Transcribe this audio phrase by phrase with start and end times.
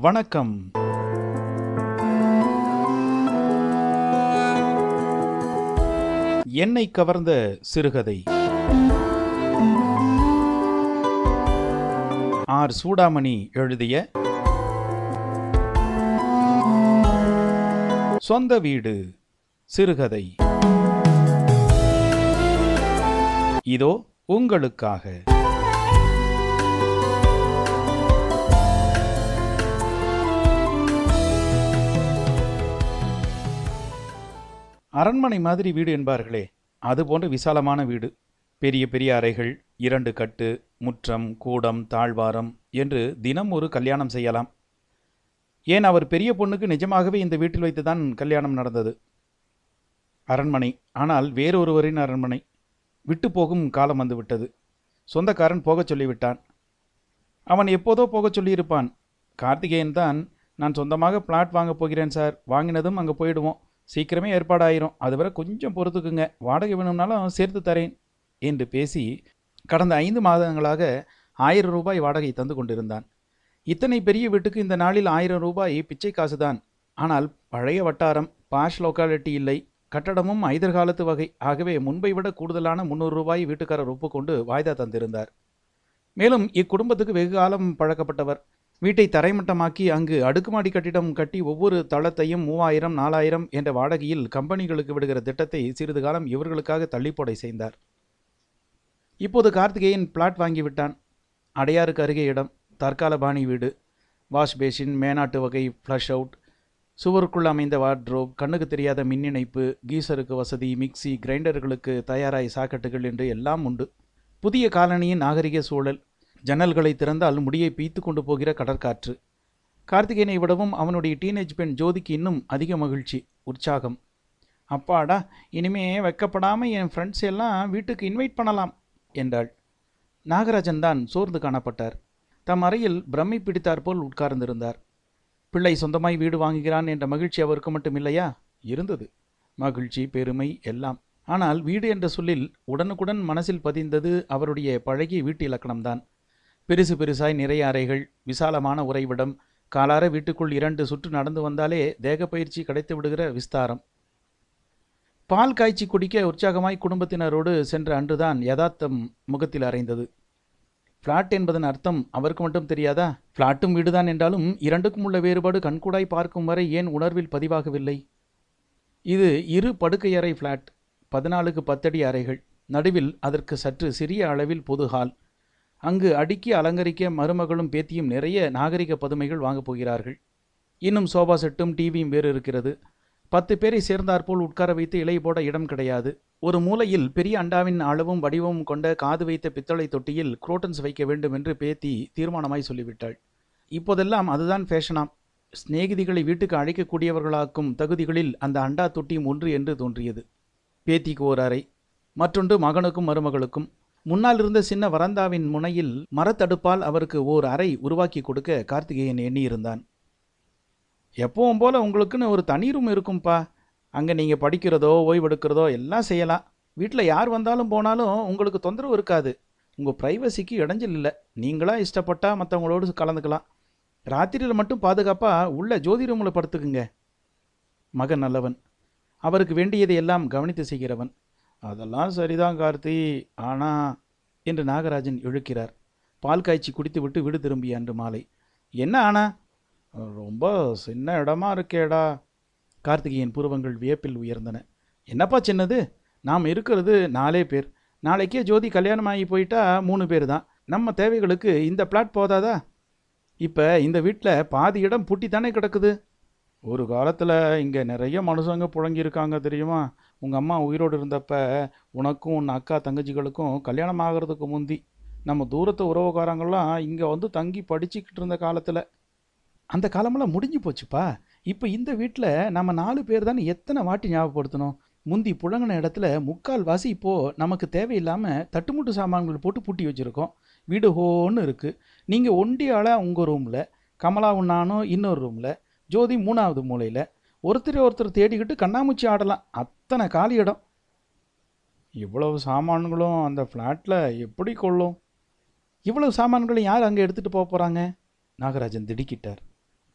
[0.00, 0.70] வணக்கம்.
[6.44, 8.22] என்னை கவர்ந்த சிறுகதை.
[12.44, 12.70] ஆர்.
[12.84, 14.10] சூடாமணி எழுதிய
[18.18, 19.14] சொந்த வீடு
[19.64, 20.34] சிறுகதை.
[23.62, 25.22] இதோ உங்களுக்காக.
[35.00, 36.44] அரண்மனை மாதிரி வீடு என்பார்களே
[36.82, 38.08] அது போன்ற விசாலமான வீடு.
[38.62, 40.48] பெரிய பெரிய அறைகள் இரண்டு கட்டு
[40.78, 42.48] முற்றம் கூடம் தாழ்வாரம்
[42.82, 44.48] என்று தினம் ஒரு கல்யாணம் செய்யலாம்.
[45.66, 48.92] ஏன் அவர் பெரிய பொண்ணுக்கு நிஜமாகவே இந்த வீட்டில் வைத்துதான் கல்யாணம் நடந்தது?
[50.28, 50.70] அரண்மனை.
[50.92, 52.38] ஆனால் வேறொருவரின் அரண்மனை.
[53.06, 54.46] விட்டு போகும் காலம் வந்துவிட்டது.
[55.08, 56.38] சொந்தக்காரன் போகச் சொல்லிவிட்டான்.
[57.46, 58.88] அவன் எப்போதோ போகச் சொல்லியிருப்பான்.
[59.38, 60.18] கார்த்திகேயன் தான்
[60.58, 62.34] நான் சொந்தமாக பிளாட் வாங்கப் போகிறேன் சார்.
[62.48, 63.58] வாங்கினதும் அங்கே போயிடுவோம்.
[63.94, 64.94] சீக்கிரமே ஏற்பாடாயிரும்.
[64.98, 66.24] அதுவரை கொஞ்சம் பொறுத்துக்குங்க.
[66.38, 67.98] வாடகை வேணும்னாலும் சேர்த்து தரேன்
[68.38, 69.22] என்று பேசி
[69.66, 73.04] கடந்த ஐந்து மாதங்களாக ஆயிரம் ரூபாய் வாடகை தந்து கொண்டிருந்தான்.
[73.62, 76.58] இத்தனை பெரிய வீட்டுக்கு இந்த நாளில் ஆயிரம் ரூபாய் பிச்சை காசுதான்.
[76.94, 79.68] ஆனால் பழைய வட்டாரம் பாஷ் லொக்காலிட்டி இல்லை.
[79.94, 81.34] கட்டடமும் ஐதர்காலத்து வகை.
[81.38, 85.30] ஆகவே முன்பை விட கூடுதலான முந்நூறு ரூபாய் வீட்டுக்காரர் ஒப்புக்கொண்டு வாய்தா தந்திருந்தார்.
[86.12, 88.40] மேலும் இக்குடும்பத்துக்கு வெகு காலம் பழக்கப்பட்டவர்.
[88.78, 95.72] வீட்டை தரைமட்டமாக்கி அங்கு அடுக்குமாடி கட்டிடம் கட்டி ஒவ்வொரு தளத்தையும் மூவாயிரம் நாலாயிரம் என்ற வாடகையில் கம்பெனிகளுக்கு விடுகிற திட்டத்தை
[95.74, 97.78] சிறிது காலம் இவர்களுக்காக தள்ளிப்போடை செய்தார்.
[99.16, 100.98] இப்போது கார்த்திகேயன் பிளாட் வாங்கிவிட்டான்
[101.56, 102.52] அடையாருக்கு அருகே இடம்.
[102.76, 103.78] தற்கால பாணி வீடு.
[104.26, 106.36] வாஷ் பேசின் மேனாட்டு வகை ஃப்ளஷ் அவுட்
[107.04, 113.64] சுவருக்குள் அமைந்த வார்ட்ரோப் கண்ணுக்கு தெரியாத மின் இணைப்பு கீசருக்கு வசதி மிக்சி கிரைண்டர்களுக்கு தயாராய் சாக்கெட்டுகள் என்று எல்லாம்
[113.64, 113.92] உண்டு.
[114.40, 116.00] புதிய காலனியின் நாகரிக சூழல்.
[116.44, 119.12] ஜன்னல்களை திறந்தால் முடியை பீய்த்து கொண்டு போகிற கடற்காற்று.
[119.88, 123.96] கார்த்திகேயனை விடவும் அவனுடைய டீனேஜ் பெண் ஜோதிக்கு இன்னும் அதிக மகிழ்ச்சி உற்சாகம்.
[124.70, 128.72] அப்பாடா இனிமே வெக்கப்படாமல் என் ஃப்ரெண்ட்ஸ் எல்லாம் வீட்டுக்கு இன்வைட் பண்ணலாம்
[129.12, 129.48] என்றாள்.
[130.26, 131.96] நாகராஜன் தான் சோர்ந்து காணப்பட்டார்.
[132.44, 134.78] தம் அறையில் பிரம்மை பிடித்தார் போல் உட்கார்ந்திருந்தார்.
[135.50, 138.26] பிள்ளை சொந்தமாய் வீடு வாங்குகிறான் என்ற மகிழ்ச்சி அவருக்கு மட்டும் இல்லையா?
[138.60, 139.10] இருந்தது.
[139.54, 141.00] மகிழ்ச்சி பெருமை எல்லாம்.
[141.24, 146.00] ஆனால் வீடு என்ற சொல்லில் உடனுக்குடன் மனசில் பதிந்தது அவருடைய பழகிய வீட்டு இலக்கணம்தான்.
[146.68, 149.30] பெருசு பெருசாய் நிறைய அறைகள் விசாலமான உறைவிடம்
[149.72, 153.80] காலார வீட்டுக்குள் இரண்டு சுற்று நடந்து வந்தாலே தேக பயிற்சி கிடைத்து விடுகிற விஸ்தாரம்.
[155.30, 160.04] பால் காய்ச்சி குடிக்க உற்சாகமாய் குடும்பத்தினரோடு சென்ற அன்றுதான் யதார்த்தம் முகத்தில் அறைந்தது.
[161.04, 163.06] ஃப்ளாட் என்பதன் அர்த்தம் அவருக்கு மட்டும் தெரியாதா?
[163.34, 167.96] ஃப்ளாட்டும் வீடுதான் என்றாலும் இரண்டுக்கும் உள்ள வேறுபாடு கண்கூடாய் பார்க்கும் வரை ஏன் உணர்வில் பதிவாகவில்லை?
[169.06, 170.68] இது இரு படுக்கையறை ஃப்ளாட்
[171.12, 175.14] பதினாலுக்கு பத்தடி அறைகள் நடுவில் அதற்கு சற்று சிறிய அளவில் பொது ஹால்.
[175.78, 180.20] அங்கு அடுக்கி அலங்கரிக்க மருமகளும் பேத்தியும் நிறைய நாகரிக பதுமைகள் வாங்கப் போகிறார்கள்.
[180.78, 182.78] இன்னும் சோபா செட்டும் டிவியும் வேறு இருக்கிறது.
[183.28, 186.20] பத்து பேரை சேர்ந்தாற்போல் உட்கார வைத்து இலை போட இடம் கிடையாது.
[186.38, 191.56] ஒரு மூலையில் பெரிய அண்டாவின் அளவும் வடிவமும் கொண்ட காது வைத்த பித்தளை தொட்டியில் குரோட்டன்ஸ் வைக்க வேண்டும் என்று
[191.56, 193.20] பேத்தி தீர்மானமாய் சொல்லிவிட்டாள்.
[193.68, 195.10] இப்போதெல்லாம் அதுதான் ஃபேஷனாம்
[195.52, 200.26] சிநேகிதிகளை வீட்டுக்கு அழைக்கக்கூடியவர்களாக்கும் தகுதிகளில் அந்த அண்டா தொட்டியும் ஒன்று என்று தோன்றியது.
[200.86, 201.70] பேத்திக்கு ஓர் அறை.
[202.12, 203.68] மற்றொன்று மகனுக்கும் மருமகளுக்கும்.
[204.02, 209.80] முன்னால் இருந்த சின்ன வரந்தாவின் முனையில் மரத்தடுப்பால் அவருக்கு ஓர் அறை உருவாக்கி கொடுக்க கார்த்திகேயன் எண்ணியிருந்தான்.
[211.16, 213.50] எப்பவும் போல உங்களுக்குன்னு ஒரு தனி ரூம் இருக்கும்பா.
[213.90, 216.44] அங்கே நீங்கள் படிக்கிறதோ ஓய்வெடுக்கிறதோ எல்லாம் செய்யலாம்.
[216.72, 219.40] வீட்டில் யார் வந்தாலும் போனாலும் உங்களுக்கு தொந்தரவு இருக்காது.
[219.74, 221.12] உங்கள் ப்ரைவசிக்கு இடைஞ்சல் இல்லை.
[221.40, 223.44] நீங்களாக இஷ்டப்பட்டால் மற்றவங்களோடு கலந்துக்கலாம்.
[224.06, 226.90] ராத்திரியில் மட்டும் பாதுகாப்பாக உள்ள ஜோதி ரூமில் படுத்துக்குங்க.
[227.90, 228.60] மகன் நல்லவன்.
[229.16, 231.14] அவருக்கு வேண்டியதை எல்லாம் கவனித்து செய்கிறவன்.
[231.62, 232.96] அதெல்லாம் சரிதான் கார்த்தி.
[233.48, 233.70] ஆனா
[234.46, 235.72] என்று நாகராஜன் இழுக்கிறார்.
[236.22, 238.22] பால் காய்ச்சி குடித்துவிட்டு வீடு திரும்பிய அன்று மாலை.
[238.74, 239.24] என்ன ஆனா
[240.20, 240.44] ரொம்ப
[240.84, 242.02] சின்ன இடமா இருக்கேடா.
[242.84, 244.56] கார்த்திகேயன் புருவங்கள் வியப்பில் உயர்ந்தன.
[245.08, 245.78] என்னப்பா சின்னது?
[246.24, 247.68] நாம் இருக்கிறது நாலே பேர்.
[248.02, 252.54] நாளைக்கே ஜோதி கல்யாணம் ஆகி போயிட்டா மூணு பேர் தான் நம்ம தேவைகளுக்கு இந்த பிளாட் போதாதா?
[253.46, 255.90] இப்போ இந்த வீட்டில் பாதி இடம் பூட்டி தானே கிடக்குது.
[256.64, 259.80] ஒரு காலத்தில் இங்கே நிறைய மனுஷங்க புழங்கியிருக்காங்க தெரியுமா?
[260.22, 261.34] உங்கள் அம்மா உயிரோடு இருந்தப்ப
[261.98, 264.78] உனக்கும் உன் அக்கா தங்கச்சிகளுக்கும் கல்யாணம் ஆகிறதுக்கு முந்தி
[265.28, 268.82] நம்ம தூரத்து உறவுக்காரங்களாம் இங்கே வந்து தங்கி படிச்சுக்கிட்டு இருந்த காலத்தில்.
[269.70, 271.04] அந்த காலமெல்லாம் முடிஞ்சு போச்சுப்பா.
[271.52, 274.76] இப்போ இந்த வீட்டில் நம்ம நாலு பேர் தான் எத்தனை வாட்டி ஞாபகப்படுத்தணும்?
[275.10, 280.32] முந்தி புழங்கின இடத்துல முக்கால் வாசி இப்போது நமக்கு தேவையில்லாமல் தட்டுமுட்டு சாமான்கள் போட்டு பூட்டி வச்சுருக்கோம்.
[280.68, 281.76] வீடு ஹோன்னு இருக்குது
[282.08, 283.60] நீங்கள் ஒண்டியால் உங்கள் ரூமில்
[284.00, 285.52] கமலாவும் நானும் இன்னொரு ரூமில்
[285.90, 287.04] ஜோதி மூணாவது மூலையில்
[287.46, 289.42] ஒருத்தரை ஒருத்தர் தேடிக்கிட்டு கண்ணாமூச்சி ஆடலாம்.
[289.60, 290.60] அத்தனை காலி இடம்.
[292.04, 294.94] இவ்வளவு சாமான்களும் அந்த ஃப்ளாட்டில் எப்படி கொள்ளும்?
[295.82, 297.82] இவ்வளவு சாமான்களை யார் அங்கே எடுத்துகிட்டு போக போகிறாங்க
[298.38, 299.40] நாகராஜன் திடுக்கிட்டார்.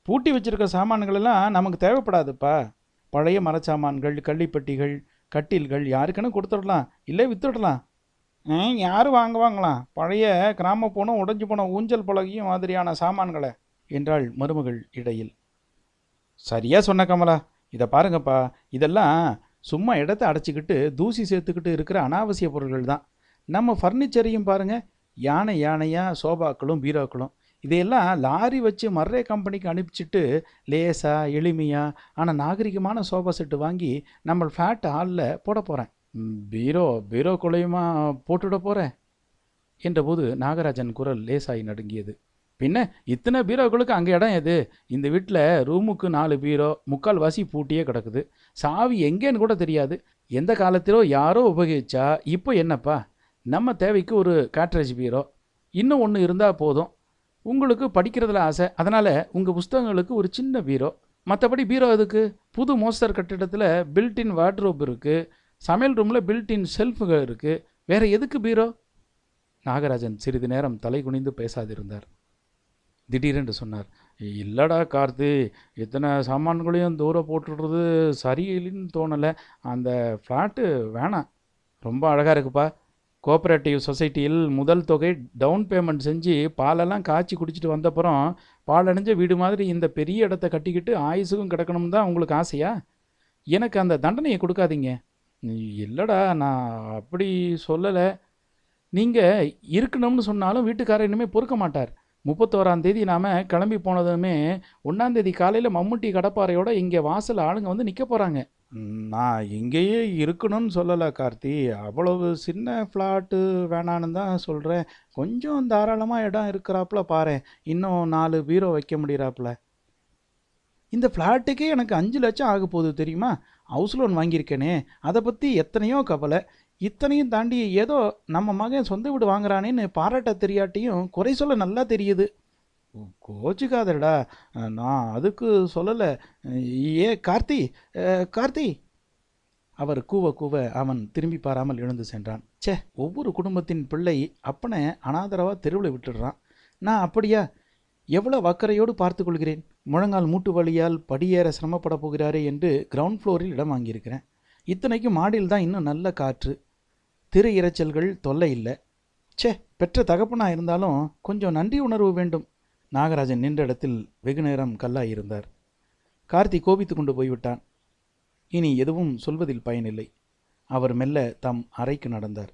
[0.08, 2.56] பூட்டி வச்சிருக்க சாமான்களெல்லாம் நமக்கு தேவைப்படாதுப்பா.
[3.14, 4.96] பழைய மரச்சாமான்கள் கள்ளிப்பட்டிகள்
[5.32, 6.88] கட்டில்கள் யாருக்குன்னு கொடுத்துடலாம்.
[7.04, 7.82] இல்லை வித்துடலாம்.
[8.86, 10.26] யார் வாங்குவாங்களாம் பழைய
[10.58, 13.52] கிராம போனோம் உடஞ்சி போன ஊஞ்சல் பழகியும் மாதிரியான சாமான்களை
[13.92, 15.32] என்றாள் மருமகள் இடையில்.
[16.38, 17.38] சரியா சொன்ன கமலா.
[17.70, 18.38] இதை பாருங்கப்பா.
[18.70, 19.18] இதெல்லாம்
[19.60, 23.04] சும்மா இடத்த அடைச்சிக்கிட்டு தூசி சேர்த்துக்கிட்டு இருக்கிற அனாவசிய பொருள்கள் தான்.
[23.50, 24.76] நம்ம ஃபர்னிச்சரையும் பாருங்க.
[25.18, 27.32] யானை யானையாக சோபாக்களும் பீரோக்களும்.
[27.64, 30.22] இதையெல்லாம் லாரி வச்சு மர்ரே கம்பெனிக்கு அனுப்பிச்சிட்டு
[30.72, 31.84] லேசா எளிமையா
[32.14, 33.92] ஆனால் நாகரிகமான சோபா செட்டு வாங்கி
[34.30, 35.90] நம்ம ஃபேட் ஹாலில் போட போகிறேன்
[36.54, 37.84] பீரோ பீரோ குலையுமா
[38.28, 38.92] போட்டுவிட போகிறேன்
[39.82, 42.14] என்றபோது நாகராஜன் குரல் லேசாய் நடுங்கியது.
[42.60, 44.72] பின்ன இத்தனை பீரோக்களுக்கு அங்கே இடம் எது?
[44.88, 48.28] இந்த வீட்டில் ரூமுக்கு நாலு பீரோ முக்கால் வாசி பூட்டியே கிடக்குது.
[48.52, 50.06] சாவி எங்கேன்னு கூட தெரியாது.
[50.28, 53.10] எந்த காலத்திலோ யாரோ உபயோகிச்சா இப்போ என்னப்பா?
[53.42, 55.34] நம்ம தேவைக்கு ஒரு காட்ரேஜ் பீரோ.
[55.70, 56.96] இன்னும் ஒன்று இருந்தால் போதும்.
[57.42, 58.74] உங்களுக்கு படிக்கிறதுல ஆசை.
[58.76, 61.00] அதனால் உங்கள் புஸ்தகங்களுக்கு ஒரு சின்ன பீரோ.
[61.28, 62.36] மற்றபடி பீரோ எதுக்கு?
[62.52, 68.66] புது மோஸ்டர் கட்டிடத்தில் பில்டின் வார்ட்ரோப் இருக்குது சமையல் ரூமில் பில்டின் ஷெல்ஃபுகள் இருக்குது வேறு எதுக்கு பீரோ?
[69.66, 72.08] நாகராஜன் சிறிது நேரம் தலை குனிந்து பேசாதிருந்தார்.
[73.10, 73.88] திடீரென்று சொன்னார்
[74.42, 75.30] இல்லைடா கார்த்தி
[75.84, 77.82] இத்தனை சாமான்களையும் தூரம் போட்டுடுறது
[78.24, 79.32] சரியில்லைன்னு தோணலை.
[79.72, 79.90] அந்த
[80.24, 80.64] ஃப்ளாட்டு
[80.96, 81.28] வேணாம்.
[81.84, 82.66] ரொம்ப அழகாக இருக்குப்பா.
[83.24, 85.12] கோஆப்ரேட்டிவ் சொசைட்டியில் முதல் தொகை
[85.42, 88.24] டவுன் பேமெண்ட் செஞ்சு பாலெல்லாம் காய்ச்சி குடிச்சிட்டு வந்தப்புறம்
[88.68, 92.72] பாலடைஞ்ச வீடு மாதிரி இந்த பெரிய இடத்த கட்டிக்கிட்டு ஆயுசுக்கும் கிடக்கணும் தான் உங்களுக்கு ஆசையா?
[93.48, 94.90] எனக்கு அந்த தண்டனையை கொடுக்காதீங்க.
[95.86, 96.68] இல்லைடா நான்
[97.00, 97.28] அப்படி
[97.68, 98.08] சொல்லலை.
[98.90, 101.92] நீங்கள் இருக்கணும்னு சொன்னாலும் வீட்டுக்காரர் இனிமேல் பொறுக்க மாட்டார்.
[102.26, 104.36] முப்பத்தோராம் தேதி நாம் கிளம்பி போனதுமே
[104.90, 108.42] ஒன்றாந்தேதி காலையில் மம்முட்டி கடப்பாறையோட இங்கே வாசல் ஆளுங்க வந்து நிற்க போகிறாங்க
[109.14, 111.56] நான் இங்கேயே இருக்கணும்னு சொல்லலை கார்த்தி.
[111.88, 113.40] அவ்வளவு சின்ன ஃப்ளாட்டு
[113.74, 114.88] வேணான்னு தான் சொல்கிறேன்
[115.18, 117.36] கொஞ்சம் தாராளமாக இடம் இருக்கிறாப்புல பாரு
[117.74, 119.52] இன்னும் நாலு பீரோ வைக்க முடியிறாப்புல.
[120.94, 123.32] இந்த ஃப்ளாட்டுக்கே எனக்கு அஞ்சு லட்சம் ஆக போகுது தெரியுமா?
[123.70, 124.74] ஹவுஸ் லோன் வாங்கியிருக்கேனே.
[125.08, 126.40] அதை பற்றி எத்தனையோ கவலை.
[126.88, 127.98] இத்தனையும் தாண்டி ஏதோ
[128.36, 132.26] நம்ம மகன் சொந்த வீடு வாங்குறானேன்னு பாராட்ட தெரியாட்டியும் குறை சொல்ல நல்லா தெரியுது.
[133.28, 134.14] கோச்சிக்காதடா.
[134.80, 136.10] நான் அதுக்கு சொல்லலை.
[137.06, 137.60] ஏ கார்த்தி
[138.38, 138.68] கார்த்தி.
[139.80, 142.44] அவர் கூவ கூவ அவன் திரும்பி பாராமல் எழுந்து சென்றான்.
[142.64, 144.18] ச்சே ஒவ்வொரு குடும்பத்தின் பிள்ளை
[144.52, 146.38] அப்பனை அனாதரவா தெருவில் விட்டுடுறான்.
[146.82, 147.42] நான் அப்படியா?
[148.10, 149.64] எவ்வளோ வக்கரையோடு பார்த்து கொள்கிறேன்.
[149.94, 154.24] முழங்கால் மூட்டு வலியால் படியேற சிரமப்பட போகிறாரே என்று கிரவுண்ட் ஃப்ளோரில் இடம் வாங்கியிருக்கிறேன்.
[154.68, 156.54] இத்தனைக்கும் மாடியில் தான் இன்னும் நல்ல காற்று.
[157.34, 158.76] திரு இரைச்சல்கள் தொல்லை இல்லை.
[159.38, 162.48] ச்சே பெற்ற தகப்பனா இருந்தாலும் கொஞ்சம் நன்றி உணர்வு வேண்டும்.
[162.96, 165.48] நாகராஜன் நின்ற இடத்தில் வெகு நேரம் கல்லாய் இருந்தார்.
[166.30, 167.64] கார்த்தி கோபித்து கொண்டு போய்விட்டான்.
[168.48, 170.14] இனி எதுவும் சொல்வதில் பயனில்லை.
[170.64, 172.54] அவர் மெல்ல தம் அறைக்கு நடந்தார்.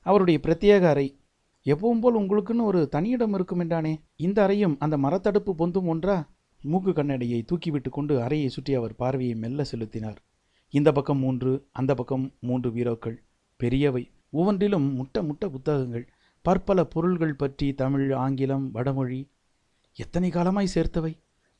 [0.00, 1.20] அவருடைய பிரத்யேக அறை.
[1.64, 3.96] எப்பவும் போல் உங்களுக்குன்னு ஒரு தனியிடம் இருக்கும் என்றானே.
[4.16, 6.30] இந்த அறையும் அந்த மரத்தடுப்பு பொந்தும் ஒன்றா?
[6.62, 10.22] மூக்கு கண்ணடையை தூக்கிவிட்டு கொண்டு அறையை சுற்றி அவர் பார்வையை மெல்ல செலுத்தினார்.
[10.70, 13.16] இந்த பக்கம் மூன்று அந்த பக்கம் மூன்று வீரோக்கள்
[13.62, 14.12] பெரியவை.
[14.38, 16.04] ஒவ்வொன்றிலும் முட்ட முட்ட புத்தகங்கள்
[16.44, 19.20] பற்பல பொருள்கள் பற்றி தமிழ் ஆங்கிலம் வடமொழி
[19.96, 21.12] எத்தனை காலமாய் சேர்த்தவை?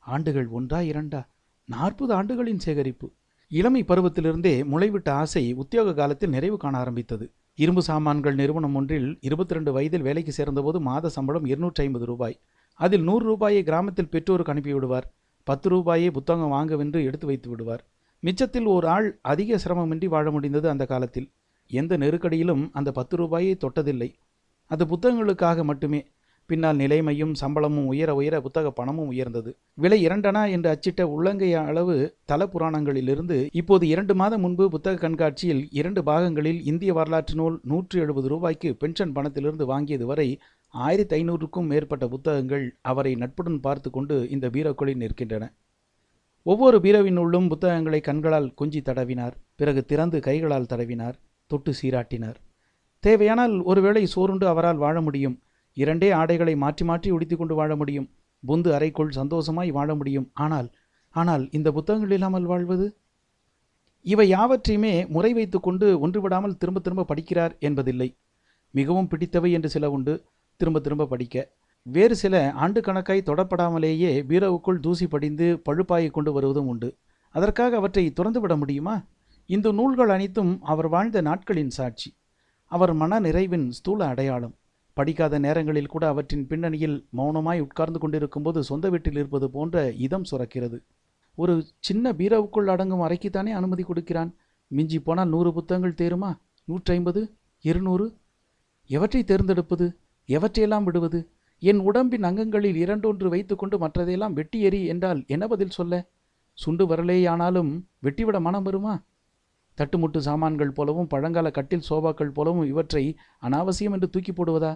[0.03, 1.21] ஆண்டுகள் ஒன்றா இரண்டா?
[1.69, 3.07] நாற்பது ஆண்டுகளின் சேகரிப்பு.
[3.51, 7.25] இளமை பருவத்திலிருந்தே முளைவிட்ட ஆசை உத்தியோக காலத்தில் நிறைவு காண ஆரம்பித்தது.
[7.55, 12.37] இரும்பு சாமான்கள் நிறுவனம் ஒன்றில் இருபத்தி ரெண்டு வயதில் வேலைக்கு சேர்ந்தபோது மாத சம்பளம் இருநூற்றி ஐம்பது ரூபாய்.
[12.79, 15.07] அதில் நூறு ரூபாயை கிராமத்தில் பெற்றோருக்கு அனுப்பிவிடுவார்.
[15.47, 17.83] பத்து ரூபாயை புத்தகம் வாங்கவென்று எடுத்து வைத்து விடுவார்.
[18.23, 21.27] மிச்சத்தில் ஒரு ஆள் அதிக சிரமமின்றி வாழ முடிந்தது அந்த காலத்தில்.
[21.67, 24.13] எந்த நெருக்கடியிலும் அந்த பத்து ரூபாயை தொட்டதில்லை.
[24.67, 26.05] அது புத்தகங்களுக்காக மட்டுமே.
[26.45, 29.57] பின்னால் நிலைமையும் சம்பளமும் உயர உயர புத்தக பணமும் உயர்ந்தது.
[29.73, 36.03] விலை இரண்டனா என்று அச்சிட்ட உள்ளங்கை அளவு தல புராணங்களிலிருந்து இப்போது இரண்டு மாதம் முன்பு புத்தக கண்காட்சியில் இரண்டு
[36.03, 42.75] பாகங்களில் இந்திய வரலாற்று நூல் நூற்றி எழுபது ரூபாய்க்கு பென்ஷன் பணத்திலிருந்து வாங்கியது வரை ஆயிரத்தி ஐநூறுக்கும் மேற்பட்ட புத்தகங்கள்
[42.81, 45.53] அவரை நட்புடன் பார்த்து கொண்டு இந்த பீரோக்களில் நிற்கின்றன.
[46.43, 49.33] ஒவ்வொரு பீரோவின் உள்ளும் புத்தகங்களை கண்களால் கொஞ்சி தடவினார்.
[49.55, 51.13] பிறகு திறந்து கைகளால் தடவினார்.
[51.47, 52.37] தொட்டு சீராட்டினார்.
[53.03, 55.35] தேவையானால் ஒருவேளை சோறுண்டு அவரால் வாழ முடியும்.
[55.77, 58.09] இரண்டே ஆடைகளை மாற்றி மாற்றி உடுத்திக் கொண்டு வாழ முடியும்.
[58.43, 60.31] புந்து அறைக்குள் சந்தோஷமாய் வாழ முடியும்.
[60.33, 60.69] ஆனால்
[61.15, 62.87] ஆனால் இந்த புத்தகங்கள் இல்லாமல் வாழ்வது?
[64.05, 68.09] இவை யாவற்றையுமே முறை வைத்துக்கொண்டு ஒன்றுவிடாமல் திரும்ப திரும்ப படிக்கிறார் என்பதில்லை.
[68.71, 70.13] மிகவும் பிடித்தவை என்று சில உண்டு.
[70.59, 71.45] திரும்ப திரும்ப படிக்க.
[71.85, 76.89] வேறு சில ஆண்டு கணக்காய் தொடப்படாமலேயே பீரோவுக்குள் தூசி படிந்து பழுப்பாயை கொண்டு வருவதும் உண்டு.
[77.35, 78.95] அதற்காக அவற்றை துறந்துவிட முடியுமா?
[79.45, 82.15] இந்த நூல்கள் அனைத்தும் அவர் வாழ்ந்த நாட்களின் சாட்சி.
[82.65, 84.55] அவர் மன நிறைவின் ஸ்தூல அடையாளம்.
[84.93, 90.79] படிக்காத நேரங்களில் கூட அவற்றின் பின்னணியில் மௌனமாய் உட்கார்ந்து கொண்டிருக்கும்போது சொந்த வீட்டில் இருப்பது போன்ற இதம் சுரக்கிறது.
[91.35, 94.35] ஒரு சின்ன பீரோவுக்குள் அடங்கும் அறைக்குத்தானே அனுமதி கொடுக்கிறான்?
[94.67, 96.37] மிஞ்சி போனால் நூறு புத்தகங்கள் தேருமா?
[96.67, 97.31] நூற்றைம்பது?
[97.61, 98.17] இருநூறு?
[98.87, 99.97] எவற்றை தேர்ந்தெடுப்பது?
[100.27, 101.29] எவற்றையெல்லாம் விடுவது?
[101.59, 106.05] என் உடம்பின் அங்கங்களில் இரண்டொன்று வைத்துக்கொண்டு மற்றதையெல்லாம் வெட்டி எறி என்றால் என்ன பதில் சொல்ல?
[106.53, 109.01] சுண்டு வரலேயானாலும் வெட்டிவிட மனம் வருமா?
[109.77, 113.03] தட்டுமுட்டு சாமான்கள் போலவும் பழங்கால கட்டில் சோபாக்கள் போலவும் இவற்றை
[113.43, 114.71] அனாவசியம் என்று தூக்கி போடுவதா?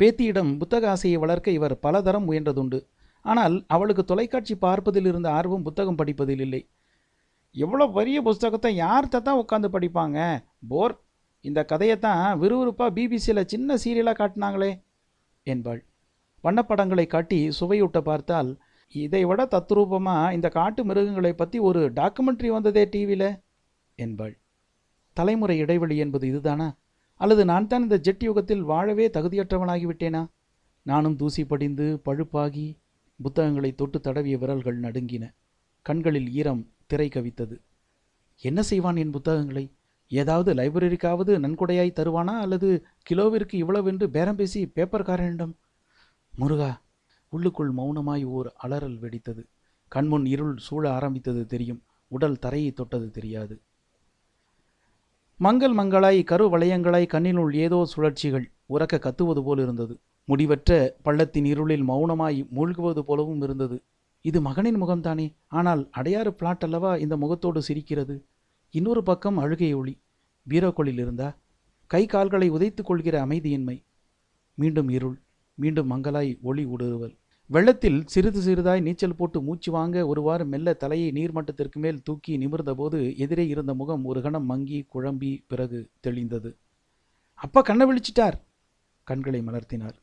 [0.00, 2.78] பேத்தியிடம் புத்தக ஆசையை வளர்க்க இவர் பலதரம் முயன்றதுண்டு.
[3.24, 6.62] ஆனால் அவளுக்கு தொலைக்காட்சி பார்ப்பதில் இருந்த ஆர்வம் புத்தகம் படிப்பதில் இல்லை.
[7.54, 10.18] எவ்வளோ பெரிய புஸ்தகத்தை யார் தான் உட்காந்து படிப்பாங்க?
[10.68, 10.94] போர்.
[11.44, 14.70] இந்த கதையைத்தான் விறுவிறுப்பாக பிபிசியில் சின்ன சீரியலாக காட்டினாங்களே
[15.46, 15.80] என்பாள்.
[16.44, 18.50] வண்ணப்படங்களை காட்டி சுவையூட்ட பார்த்தால்
[18.94, 23.30] இதை விட தத்ரூபமாக இந்த காட்டு மிருகங்களை பற்றி ஒரு டாக்குமெண்ட்ரி வந்ததே டிவியில்
[23.98, 24.34] என்பாள்.
[25.12, 26.68] தலைமுறை இடைவெளி என்பது இதுதானா?
[27.14, 30.22] அல்லது நான் தான் இந்த ஜெட் யுகத்தில் வாழவே தகுதியற்றவனாகிவிட்டேனா?
[30.82, 32.66] நானும் தூசி படிந்து பழுப்பாகி
[33.22, 35.34] புத்தகங்களை தொட்டு தடவிய விரல்கள் நடுங்கின.
[35.82, 37.56] கண்களில் ஈரம் திரை கவித்தது.
[38.40, 39.64] என்ன செய்வான் என் புத்தகங்களை?
[40.08, 42.38] ஏதாவது லைப்ரரிக்காவது நன்கொடையாய் தருவானா?
[42.40, 45.54] அல்லது கிலோவிற்கு இவ்வளவென்று பேரம் பேசி பேப்பர்காரனிடம்?
[46.38, 46.82] முருகா
[47.28, 49.42] உள்ளுக்குள் மௌனமாய் ஓர் அலறல் வெடித்தது.
[49.88, 51.82] கண்முன் இருள் சூழ ஆரம்பித்தது தெரியும்.
[52.08, 53.60] உடல் தரையை தொட்டது தெரியாது.
[55.40, 60.00] மங்கள் மங்களாய் கரு வளையங்களாய் கண்ணினுள் ஏதோ சுழற்சிகள் உறக்க கத்துவது போல் இருந்தது.
[60.24, 63.82] முடிவற்ற பள்ளத்தின் இருளில் மௌனமாய் மூழ்குவது போலவும் இருந்தது.
[64.20, 65.34] இது மகனின் முகம்தானே?
[65.48, 68.26] ஆனால் அடையாறு பிளாட் அல்லவா இந்த முகத்தோடு சிரிக்கிறது?
[68.70, 69.94] இன்னொரு பக்கம் அழுகை ஒளி.
[70.48, 71.36] பீரோக்கோளில் இருந்தா?
[71.86, 73.84] கை கால்களை உதைத்துக் கொள்கிற அமைதியின்மை.
[74.54, 75.16] மீண்டும் இருள்
[75.54, 77.16] மீண்டும் மங்களாய் ஒளி ஊடுருவல்.
[77.50, 83.44] வெள்ளத்தில் சிறிது சிறிதாய் நீச்சல் போட்டு மூச்சு வாங்க ஒருவாறு மெல்ல தலையை நீர்மட்டத்திற்கு மேல் தூக்கி நிமிர்ந்தபோது எதிரே
[83.48, 86.50] இருந்த முகம் ஒரு கணம் மங்கி குழம்பி பிறகு தெளிந்தது.
[87.38, 88.36] அப்பா கண்ணை விழிச்சிட்டார்.
[89.06, 89.96] கண்களை மலர்த்தினார்.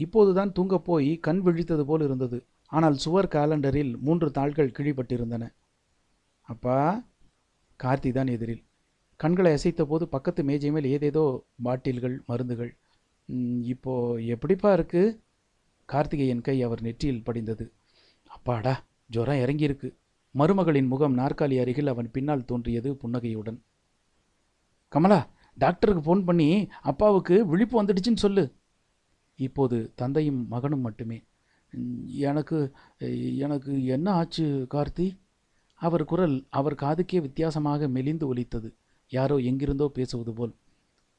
[0.00, 2.38] இப்போதுதான் தூங்கப் போய் கண் விழித்தது போல் இருந்தது.
[2.72, 5.44] ஆனால் சுவர் காலண்டரில் மூன்று தாள்கள் கிழிப்பட்டிருந்தன
[6.48, 6.78] அப்பா
[7.80, 8.62] கார்த்தி தான் எதிரில்.
[9.20, 11.26] கண்களை அசைத்த போது பக்கத்து மேஜை மேல் ஏதேதோ
[11.62, 12.72] பாட்டில்கள் மருந்துகள்.
[13.74, 13.94] இப்போ
[14.34, 15.14] எப்படிப்பா இருக்குது
[15.86, 17.72] கார்த்திகேயன் கை அவர் நெற்றியில் படிந்தது.
[18.26, 19.88] அப்பாடா ஜுரம் இறங்கியிருக்கு.
[20.38, 23.62] மருமகளின் முகம் நாற்காலி அருகில் அவன் பின்னால் தோன்றியது புன்னகையுடன்.
[24.88, 25.20] கமலா
[25.58, 28.44] டாக்டருக்கு ஃபோன் பண்ணி அப்பாவுக்கு விழிப்பு வந்துடுச்சுன்னு சொல்லு.
[29.36, 31.24] இப்போது தந்தையும் மகனும் மட்டுமே.
[32.06, 32.58] எனக்கு
[33.38, 35.06] எனக்கு என்ன ஆச்சு கார்த்தி?
[35.74, 38.74] அவர் குரல் அவர் காதுக்கே வித்தியாசமாக மெலிந்து ஒலித்தது.
[39.08, 40.54] யாரோ எங்கிருந்தோ பேசுவது போல்.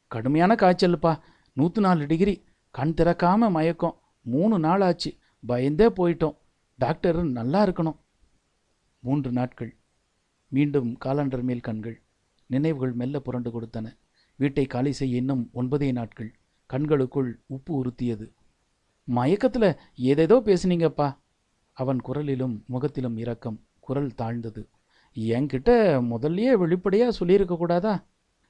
[0.07, 1.19] கடுமையான காய்ச்சல்ப்பா.
[1.53, 2.43] நூற்று நாலு டிகிரி.
[2.71, 3.97] கண் திறக்காம மயக்கம்.
[4.27, 6.37] மூணு நாள் ஆச்சு பயந்தே போயிட்டோம்.
[6.77, 7.97] டாக்டர் நல்லா இருக்கணும்.
[8.99, 9.77] மூன்று நாட்கள்.
[10.47, 12.01] மீண்டும் காலண்டர் மேல் கண்கள்.
[12.45, 13.97] நினைவுகள் மெல்ல புரண்டு கொடுத்தன.
[14.35, 16.31] வீட்டை காலி செய்ய இன்னும் ஒன்பதே நாட்கள்.
[16.73, 18.33] கண்களுக்குள் உப்பு உறுத்தியது.
[19.03, 21.17] மயக்கத்தில் ஏதேதோ பேசுனீங்கப்பா.
[21.73, 23.59] அவன் குரலிலும் முகத்திலும் இரக்கம்.
[23.79, 24.69] குரல் தாழ்ந்தது.
[25.15, 25.69] என்கிட்ட
[26.01, 28.05] முதல்லயே வெளிப்படையாக சொல்லியிருக்க கூடாதா?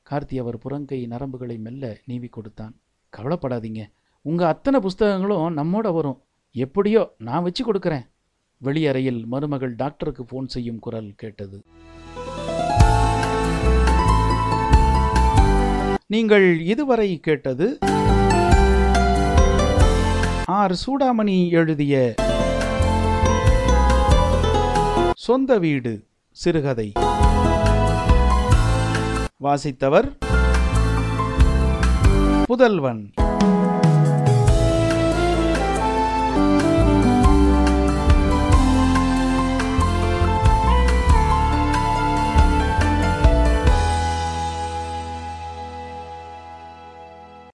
[0.10, 2.80] கார்த்தி அவர் புறங்கை நரம்புகளை மெல்ல நீவி கொடுத்தான்.
[3.18, 3.92] கவலைப்படாதீங்க.
[4.30, 6.16] உங்கள் அத்தனை புஸ்தகங்களும் நம்மோட வரும்.
[6.66, 8.06] எப்படியோ நான் வச்சு கொடுக்குறேன்.
[8.58, 11.58] வெளியறையில் மருமகள் டாக்டருக்கு ஃபோன் செய்யும் குரல் கேட்டது.
[16.14, 17.68] நீங்கள் இதுவரை கேட்டது
[20.58, 20.76] ஆர்.
[20.84, 21.94] சூடாமணி எழுதிய
[25.28, 25.94] சொந்த வீடு
[26.44, 26.90] சிறுகதை.
[29.46, 30.10] வாசித்தவர்
[32.52, 33.02] புதல்வன்.